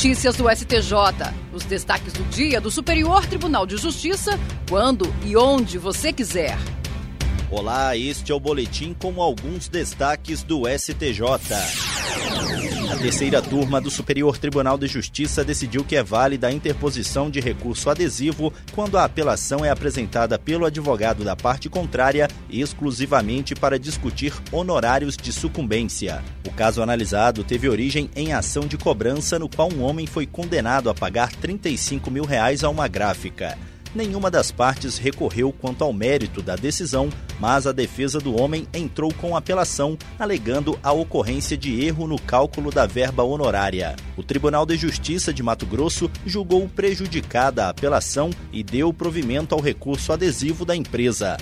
Notícias 0.00 0.34
do 0.34 0.48
STJ. 0.48 0.94
Os 1.52 1.62
destaques 1.64 2.14
do 2.14 2.24
dia 2.30 2.58
do 2.58 2.70
Superior 2.70 3.26
Tribunal 3.26 3.66
de 3.66 3.76
Justiça, 3.76 4.40
quando 4.66 5.04
e 5.26 5.36
onde 5.36 5.76
você 5.76 6.10
quiser. 6.10 6.56
Olá, 7.50 7.94
este 7.94 8.32
é 8.32 8.34
o 8.34 8.40
boletim 8.40 8.96
com 8.98 9.20
alguns 9.20 9.68
destaques 9.68 10.42
do 10.42 10.62
STJ. 10.66 11.20
A 12.90 12.96
terceira 12.96 13.40
turma 13.40 13.80
do 13.80 13.88
Superior 13.88 14.36
Tribunal 14.36 14.76
de 14.76 14.88
Justiça 14.88 15.44
decidiu 15.44 15.84
que 15.84 15.94
é 15.94 16.02
válida 16.02 16.48
a 16.48 16.52
interposição 16.52 17.30
de 17.30 17.38
recurso 17.38 17.88
adesivo 17.88 18.52
quando 18.72 18.98
a 18.98 19.04
apelação 19.04 19.64
é 19.64 19.70
apresentada 19.70 20.36
pelo 20.36 20.66
advogado 20.66 21.22
da 21.22 21.36
parte 21.36 21.68
contrária 21.68 22.26
exclusivamente 22.50 23.54
para 23.54 23.78
discutir 23.78 24.34
honorários 24.50 25.16
de 25.16 25.32
sucumbência. 25.32 26.20
O 26.44 26.50
caso 26.50 26.82
analisado 26.82 27.44
teve 27.44 27.68
origem 27.68 28.10
em 28.16 28.32
ação 28.32 28.66
de 28.66 28.76
cobrança 28.76 29.38
no 29.38 29.48
qual 29.48 29.72
um 29.72 29.84
homem 29.84 30.04
foi 30.04 30.26
condenado 30.26 30.90
a 30.90 30.94
pagar 30.94 31.30
35 31.30 32.10
mil 32.10 32.24
reais 32.24 32.64
a 32.64 32.68
uma 32.68 32.88
gráfica. 32.88 33.56
Nenhuma 33.94 34.32
das 34.32 34.50
partes 34.50 34.98
recorreu 34.98 35.52
quanto 35.52 35.84
ao 35.84 35.92
mérito 35.92 36.42
da 36.42 36.56
decisão, 36.56 37.08
mas 37.40 37.66
a 37.66 37.72
defesa 37.72 38.18
do 38.18 38.40
homem 38.40 38.68
entrou 38.72 39.12
com 39.14 39.34
apelação, 39.34 39.96
alegando 40.18 40.78
a 40.82 40.92
ocorrência 40.92 41.56
de 41.56 41.84
erro 41.84 42.06
no 42.06 42.20
cálculo 42.20 42.70
da 42.70 42.86
verba 42.86 43.22
honorária. 43.22 43.96
O 44.16 44.22
Tribunal 44.22 44.66
de 44.66 44.76
Justiça 44.76 45.32
de 45.32 45.42
Mato 45.42 45.66
Grosso 45.66 46.10
julgou 46.26 46.68
prejudicada 46.68 47.66
a 47.66 47.70
apelação 47.70 48.30
e 48.52 48.62
deu 48.62 48.92
provimento 48.92 49.54
ao 49.54 49.60
recurso 49.60 50.12
adesivo 50.12 50.64
da 50.64 50.76
empresa. 50.76 51.36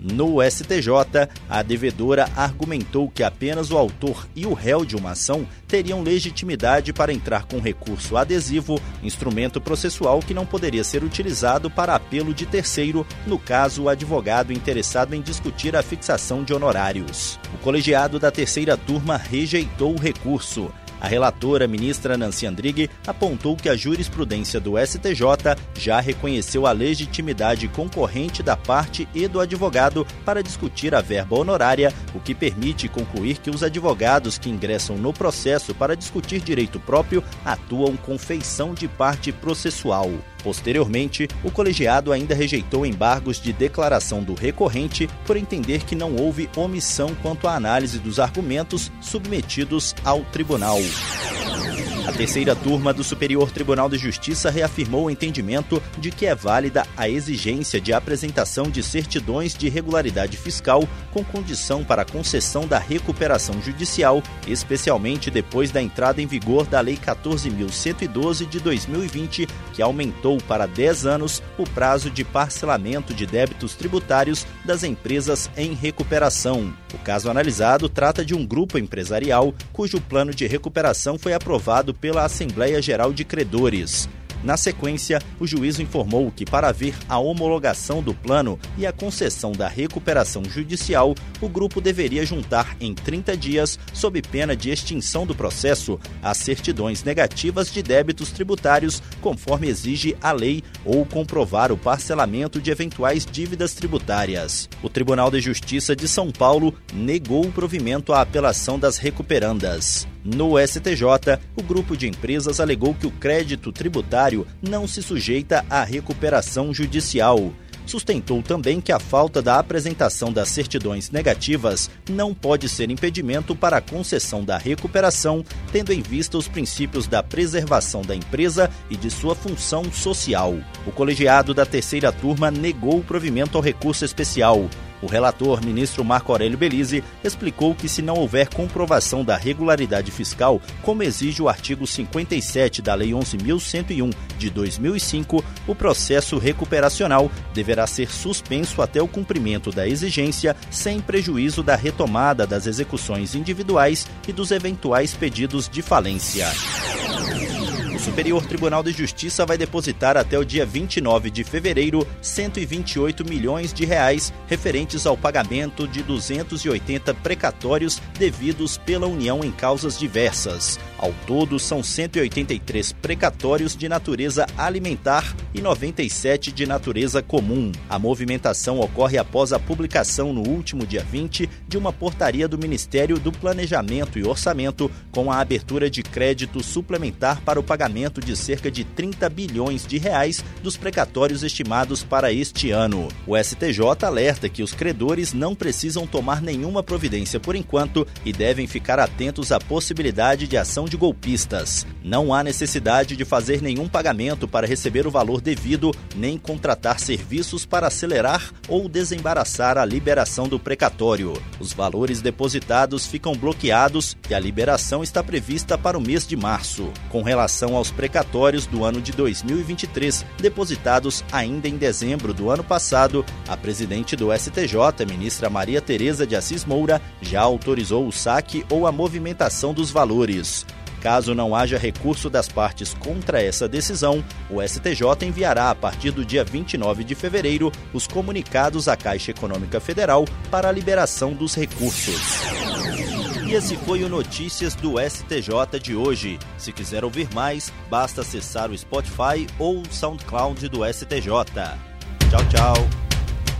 No 0.00 0.40
STJ, 0.40 1.28
a 1.48 1.62
devedora 1.62 2.30
argumentou 2.36 3.10
que 3.10 3.24
apenas 3.24 3.70
o 3.72 3.76
autor 3.76 4.28
e 4.34 4.46
o 4.46 4.54
réu 4.54 4.84
de 4.84 4.94
uma 4.94 5.10
ação 5.10 5.46
teriam 5.66 6.02
legitimidade 6.02 6.92
para 6.92 7.12
entrar 7.12 7.46
com 7.46 7.58
recurso 7.58 8.16
adesivo, 8.16 8.80
instrumento 9.02 9.60
processual 9.60 10.20
que 10.20 10.32
não 10.32 10.46
poderia 10.46 10.84
ser 10.84 11.02
utilizado 11.02 11.68
para 11.68 11.96
apelo 11.96 12.32
de 12.32 12.46
terceiro, 12.46 13.04
no 13.26 13.38
caso, 13.38 13.82
o 13.82 13.88
advogado 13.88 14.52
interessado 14.52 15.14
em 15.14 15.20
discutir 15.20 15.74
a 15.74 15.82
fixação 15.82 16.44
de 16.44 16.54
honorários. 16.54 17.38
O 17.54 17.58
colegiado 17.58 18.20
da 18.20 18.30
terceira 18.30 18.76
turma 18.76 19.16
rejeitou 19.16 19.94
o 19.94 19.98
recurso. 19.98 20.70
A 21.00 21.06
relatora, 21.06 21.68
ministra 21.68 22.16
Nancy 22.16 22.46
Andrighi, 22.46 22.90
apontou 23.06 23.56
que 23.56 23.68
a 23.68 23.76
jurisprudência 23.76 24.58
do 24.58 24.74
STJ 24.78 25.56
já 25.74 26.00
reconheceu 26.00 26.66
a 26.66 26.72
legitimidade 26.72 27.68
concorrente 27.68 28.42
da 28.42 28.56
parte 28.56 29.08
e 29.14 29.28
do 29.28 29.40
advogado 29.40 30.06
para 30.24 30.42
discutir 30.42 30.94
a 30.94 31.00
verba 31.00 31.38
honorária, 31.38 31.92
o 32.14 32.20
que 32.20 32.34
permite 32.34 32.88
concluir 32.88 33.38
que 33.38 33.50
os 33.50 33.62
advogados 33.62 34.38
que 34.38 34.50
ingressam 34.50 34.96
no 34.96 35.12
processo 35.12 35.74
para 35.74 35.96
discutir 35.96 36.40
direito 36.40 36.80
próprio 36.80 37.22
atuam 37.44 37.96
com 37.96 38.18
feição 38.18 38.74
de 38.74 38.88
parte 38.88 39.30
processual. 39.30 40.10
Posteriormente, 40.42 41.28
o 41.42 41.50
colegiado 41.50 42.12
ainda 42.12 42.34
rejeitou 42.34 42.86
embargos 42.86 43.40
de 43.40 43.52
declaração 43.52 44.22
do 44.22 44.34
recorrente 44.34 45.08
por 45.26 45.36
entender 45.36 45.84
que 45.84 45.96
não 45.96 46.14
houve 46.16 46.48
omissão 46.56 47.14
quanto 47.22 47.48
à 47.48 47.54
análise 47.54 47.98
dos 47.98 48.20
argumentos 48.20 48.90
submetidos 49.00 49.94
ao 50.04 50.22
tribunal. 50.24 50.78
News. 50.88 51.37
A 52.08 52.10
terceira 52.10 52.56
turma 52.56 52.90
do 52.90 53.04
Superior 53.04 53.50
Tribunal 53.50 53.86
de 53.86 53.98
Justiça 53.98 54.48
reafirmou 54.48 55.04
o 55.04 55.10
entendimento 55.10 55.82
de 55.98 56.10
que 56.10 56.24
é 56.24 56.34
válida 56.34 56.86
a 56.96 57.06
exigência 57.06 57.78
de 57.78 57.92
apresentação 57.92 58.70
de 58.70 58.82
certidões 58.82 59.52
de 59.52 59.68
regularidade 59.68 60.34
fiscal 60.38 60.88
com 61.12 61.22
condição 61.22 61.84
para 61.84 62.00
a 62.00 62.06
concessão 62.06 62.66
da 62.66 62.78
recuperação 62.78 63.60
judicial, 63.60 64.22
especialmente 64.46 65.30
depois 65.30 65.70
da 65.70 65.82
entrada 65.82 66.22
em 66.22 66.26
vigor 66.26 66.64
da 66.64 66.80
Lei 66.80 66.96
14.112 66.96 68.48
de 68.48 68.58
2020, 68.58 69.46
que 69.74 69.82
aumentou 69.82 70.38
para 70.38 70.64
10 70.64 71.04
anos 71.04 71.42
o 71.58 71.64
prazo 71.64 72.10
de 72.10 72.24
parcelamento 72.24 73.12
de 73.12 73.26
débitos 73.26 73.74
tributários 73.74 74.46
das 74.64 74.82
empresas 74.82 75.50
em 75.58 75.74
recuperação. 75.74 76.72
O 76.94 76.98
caso 76.98 77.30
analisado 77.30 77.86
trata 77.86 78.24
de 78.24 78.34
um 78.34 78.46
grupo 78.46 78.78
empresarial 78.78 79.52
cujo 79.74 80.00
plano 80.00 80.32
de 80.32 80.46
recuperação 80.46 81.18
foi 81.18 81.34
aprovado 81.34 81.97
pela 82.00 82.24
Assembleia 82.24 82.80
Geral 82.80 83.12
de 83.12 83.24
Credores. 83.24 84.08
Na 84.42 84.56
sequência, 84.56 85.20
o 85.40 85.46
juízo 85.46 85.82
informou 85.82 86.30
que, 86.30 86.44
para 86.44 86.68
haver 86.68 86.94
a 87.08 87.18
homologação 87.18 88.00
do 88.00 88.14
plano 88.14 88.58
e 88.76 88.86
a 88.86 88.92
concessão 88.92 89.50
da 89.50 89.66
recuperação 89.66 90.44
judicial, 90.44 91.14
o 91.40 91.48
grupo 91.48 91.80
deveria 91.80 92.24
juntar 92.24 92.76
em 92.80 92.94
30 92.94 93.36
dias, 93.36 93.78
sob 93.92 94.22
pena 94.22 94.54
de 94.54 94.70
extinção 94.70 95.26
do 95.26 95.34
processo, 95.34 95.98
as 96.22 96.36
certidões 96.36 97.02
negativas 97.02 97.70
de 97.70 97.82
débitos 97.82 98.30
tributários, 98.30 99.02
conforme 99.20 99.68
exige 99.68 100.16
a 100.22 100.30
lei, 100.30 100.62
ou 100.84 101.04
comprovar 101.04 101.72
o 101.72 101.76
parcelamento 101.76 102.60
de 102.60 102.70
eventuais 102.70 103.26
dívidas 103.26 103.74
tributárias. 103.74 104.68
O 104.82 104.88
Tribunal 104.88 105.30
de 105.32 105.40
Justiça 105.40 105.96
de 105.96 106.06
São 106.06 106.30
Paulo 106.30 106.72
negou 106.94 107.44
o 107.44 107.52
provimento 107.52 108.12
à 108.12 108.20
apelação 108.20 108.78
das 108.78 108.98
recuperandas. 108.98 110.06
No 110.24 110.58
STJ, 110.58 111.38
o 111.56 111.62
grupo 111.62 111.96
de 111.96 112.08
empresas 112.08 112.60
alegou 112.60 112.94
que 112.94 113.06
o 113.06 113.10
crédito 113.10 113.72
tributário 113.72 114.46
não 114.60 114.86
se 114.86 115.02
sujeita 115.02 115.64
à 115.70 115.84
recuperação 115.84 116.74
judicial. 116.74 117.52
Sustentou 117.88 118.42
também 118.42 118.82
que 118.82 118.92
a 118.92 118.98
falta 118.98 119.40
da 119.40 119.58
apresentação 119.58 120.30
das 120.30 120.50
certidões 120.50 121.10
negativas 121.10 121.90
não 122.10 122.34
pode 122.34 122.68
ser 122.68 122.90
impedimento 122.90 123.56
para 123.56 123.78
a 123.78 123.80
concessão 123.80 124.44
da 124.44 124.58
recuperação, 124.58 125.42
tendo 125.72 125.90
em 125.90 126.02
vista 126.02 126.36
os 126.36 126.46
princípios 126.46 127.06
da 127.06 127.22
preservação 127.22 128.02
da 128.02 128.14
empresa 128.14 128.70
e 128.90 128.96
de 128.96 129.10
sua 129.10 129.34
função 129.34 129.90
social. 129.90 130.54
O 130.86 130.92
colegiado 130.92 131.54
da 131.54 131.64
terceira 131.64 132.12
turma 132.12 132.50
negou 132.50 132.98
o 132.98 133.04
provimento 133.04 133.56
ao 133.56 133.64
recurso 133.64 134.04
especial. 134.04 134.68
O 135.00 135.06
relator, 135.06 135.64
ministro 135.64 136.04
Marco 136.04 136.32
Aurélio 136.32 136.58
Belize, 136.58 137.04
explicou 137.22 137.74
que 137.74 137.88
se 137.88 138.02
não 138.02 138.14
houver 138.14 138.48
comprovação 138.48 139.24
da 139.24 139.36
regularidade 139.36 140.10
fiscal, 140.10 140.60
como 140.82 141.02
exige 141.02 141.42
o 141.42 141.48
artigo 141.48 141.86
57 141.86 142.82
da 142.82 142.94
Lei 142.94 143.10
11.101 143.10 144.12
de 144.38 144.50
2005, 144.50 145.44
o 145.66 145.74
processo 145.74 146.38
recuperacional 146.38 147.30
deverá 147.54 147.86
ser 147.86 148.10
suspenso 148.10 148.82
até 148.82 149.00
o 149.00 149.08
cumprimento 149.08 149.70
da 149.70 149.86
exigência, 149.86 150.56
sem 150.70 151.00
prejuízo 151.00 151.62
da 151.62 151.76
retomada 151.76 152.46
das 152.46 152.66
execuções 152.66 153.34
individuais 153.34 154.06
e 154.26 154.32
dos 154.32 154.50
eventuais 154.50 155.14
pedidos 155.14 155.68
de 155.68 155.82
falência. 155.82 156.48
O 157.98 158.00
Superior 158.00 158.46
Tribunal 158.46 158.80
de 158.84 158.92
Justiça 158.92 159.44
vai 159.44 159.58
depositar 159.58 160.16
até 160.16 160.38
o 160.38 160.44
dia 160.44 160.64
29 160.64 161.32
de 161.32 161.42
fevereiro 161.42 162.06
128 162.22 163.28
milhões 163.28 163.72
de 163.72 163.84
reais 163.84 164.32
referentes 164.46 165.04
ao 165.04 165.16
pagamento 165.16 165.88
de 165.88 166.04
280 166.04 167.12
precatórios 167.14 168.00
devidos 168.16 168.78
pela 168.78 169.08
União 169.08 169.42
em 169.42 169.50
causas 169.50 169.98
diversas. 169.98 170.78
Ao 170.98 171.14
todo, 171.28 171.60
são 171.60 171.80
183 171.80 172.92
precatórios 172.92 173.76
de 173.76 173.88
natureza 173.88 174.44
alimentar 174.56 175.32
e 175.54 175.60
97 175.60 176.50
de 176.50 176.66
natureza 176.66 177.22
comum. 177.22 177.70
A 177.88 178.00
movimentação 178.00 178.80
ocorre 178.80 179.16
após 179.16 179.52
a 179.52 179.60
publicação 179.60 180.32
no 180.32 180.48
último 180.48 180.84
dia 180.84 181.04
20 181.04 181.48
de 181.68 181.78
uma 181.78 181.92
portaria 181.92 182.48
do 182.48 182.58
Ministério 182.58 183.16
do 183.16 183.30
Planejamento 183.30 184.18
e 184.18 184.26
Orçamento 184.26 184.90
com 185.12 185.30
a 185.30 185.38
abertura 185.38 185.88
de 185.88 186.02
crédito 186.02 186.64
suplementar 186.64 187.42
para 187.42 187.60
o 187.60 187.62
pagamento 187.62 188.20
de 188.20 188.36
cerca 188.36 188.68
de 188.68 188.82
30 188.82 189.28
bilhões 189.28 189.86
de 189.86 189.98
reais 189.98 190.44
dos 190.64 190.76
precatórios 190.76 191.44
estimados 191.44 192.02
para 192.02 192.32
este 192.32 192.72
ano. 192.72 193.06
O 193.24 193.36
STJ 193.36 194.04
alerta 194.04 194.48
que 194.48 194.64
os 194.64 194.72
credores 194.72 195.32
não 195.32 195.54
precisam 195.54 196.08
tomar 196.08 196.42
nenhuma 196.42 196.82
providência 196.82 197.38
por 197.38 197.54
enquanto 197.54 198.04
e 198.24 198.32
devem 198.32 198.66
ficar 198.66 198.98
atentos 198.98 199.52
à 199.52 199.60
possibilidade 199.60 200.48
de 200.48 200.56
ação 200.56 200.87
de 200.88 200.96
golpistas. 200.96 201.86
Não 202.02 202.32
há 202.32 202.42
necessidade 202.42 203.16
de 203.16 203.24
fazer 203.24 203.60
nenhum 203.60 203.88
pagamento 203.88 204.48
para 204.48 204.66
receber 204.66 205.06
o 205.06 205.10
valor 205.10 205.40
devido, 205.40 205.94
nem 206.16 206.38
contratar 206.38 206.98
serviços 206.98 207.66
para 207.66 207.86
acelerar 207.86 208.50
ou 208.68 208.88
desembaraçar 208.88 209.78
a 209.78 209.84
liberação 209.84 210.48
do 210.48 210.58
precatório. 210.58 211.32
Os 211.60 211.72
valores 211.72 212.20
depositados 212.20 213.06
ficam 213.06 213.34
bloqueados 213.34 214.16
e 214.28 214.34
a 214.34 214.38
liberação 214.38 215.02
está 215.02 215.22
prevista 215.22 215.76
para 215.76 215.98
o 215.98 216.00
mês 216.00 216.26
de 216.26 216.36
março. 216.36 216.92
Com 217.08 217.22
relação 217.22 217.76
aos 217.76 217.90
precatórios 217.90 218.66
do 218.66 218.84
ano 218.84 219.00
de 219.00 219.12
2023, 219.12 220.24
depositados 220.40 221.24
ainda 221.30 221.68
em 221.68 221.76
dezembro 221.76 222.32
do 222.32 222.50
ano 222.50 222.64
passado, 222.64 223.24
a 223.46 223.56
presidente 223.56 224.16
do 224.16 224.28
STJ, 224.32 225.06
ministra 225.06 225.50
Maria 225.50 225.80
Tereza 225.80 226.26
de 226.26 226.36
Assis 226.36 226.64
Moura, 226.64 227.00
já 227.20 227.40
autorizou 227.40 228.06
o 228.06 228.12
saque 228.12 228.64
ou 228.70 228.86
a 228.86 228.92
movimentação 228.92 229.74
dos 229.74 229.90
valores. 229.90 230.66
Caso 231.00 231.34
não 231.34 231.54
haja 231.54 231.78
recurso 231.78 232.28
das 232.28 232.48
partes 232.48 232.94
contra 232.94 233.42
essa 233.42 233.68
decisão, 233.68 234.24
o 234.50 234.62
STJ 234.62 235.26
enviará 235.26 235.70
a 235.70 235.74
partir 235.74 236.10
do 236.10 236.24
dia 236.24 236.44
29 236.44 237.04
de 237.04 237.14
fevereiro 237.14 237.70
os 237.92 238.06
comunicados 238.06 238.88
à 238.88 238.96
Caixa 238.96 239.30
Econômica 239.30 239.80
Federal 239.80 240.24
para 240.50 240.68
a 240.68 240.72
liberação 240.72 241.32
dos 241.32 241.54
recursos. 241.54 242.42
E 243.48 243.54
esse 243.54 243.76
foi 243.76 244.04
o 244.04 244.10
Notícias 244.10 244.74
do 244.74 244.96
STJ 245.00 245.80
de 245.82 245.96
hoje. 245.96 246.38
Se 246.58 246.70
quiser 246.70 247.02
ouvir 247.02 247.28
mais, 247.32 247.72
basta 247.88 248.20
acessar 248.20 248.70
o 248.70 248.76
Spotify 248.76 249.46
ou 249.58 249.80
o 249.80 249.90
SoundCloud 249.90 250.68
do 250.68 250.84
STJ. 250.84 251.32
Tchau, 252.28 252.44
tchau. 252.50 253.07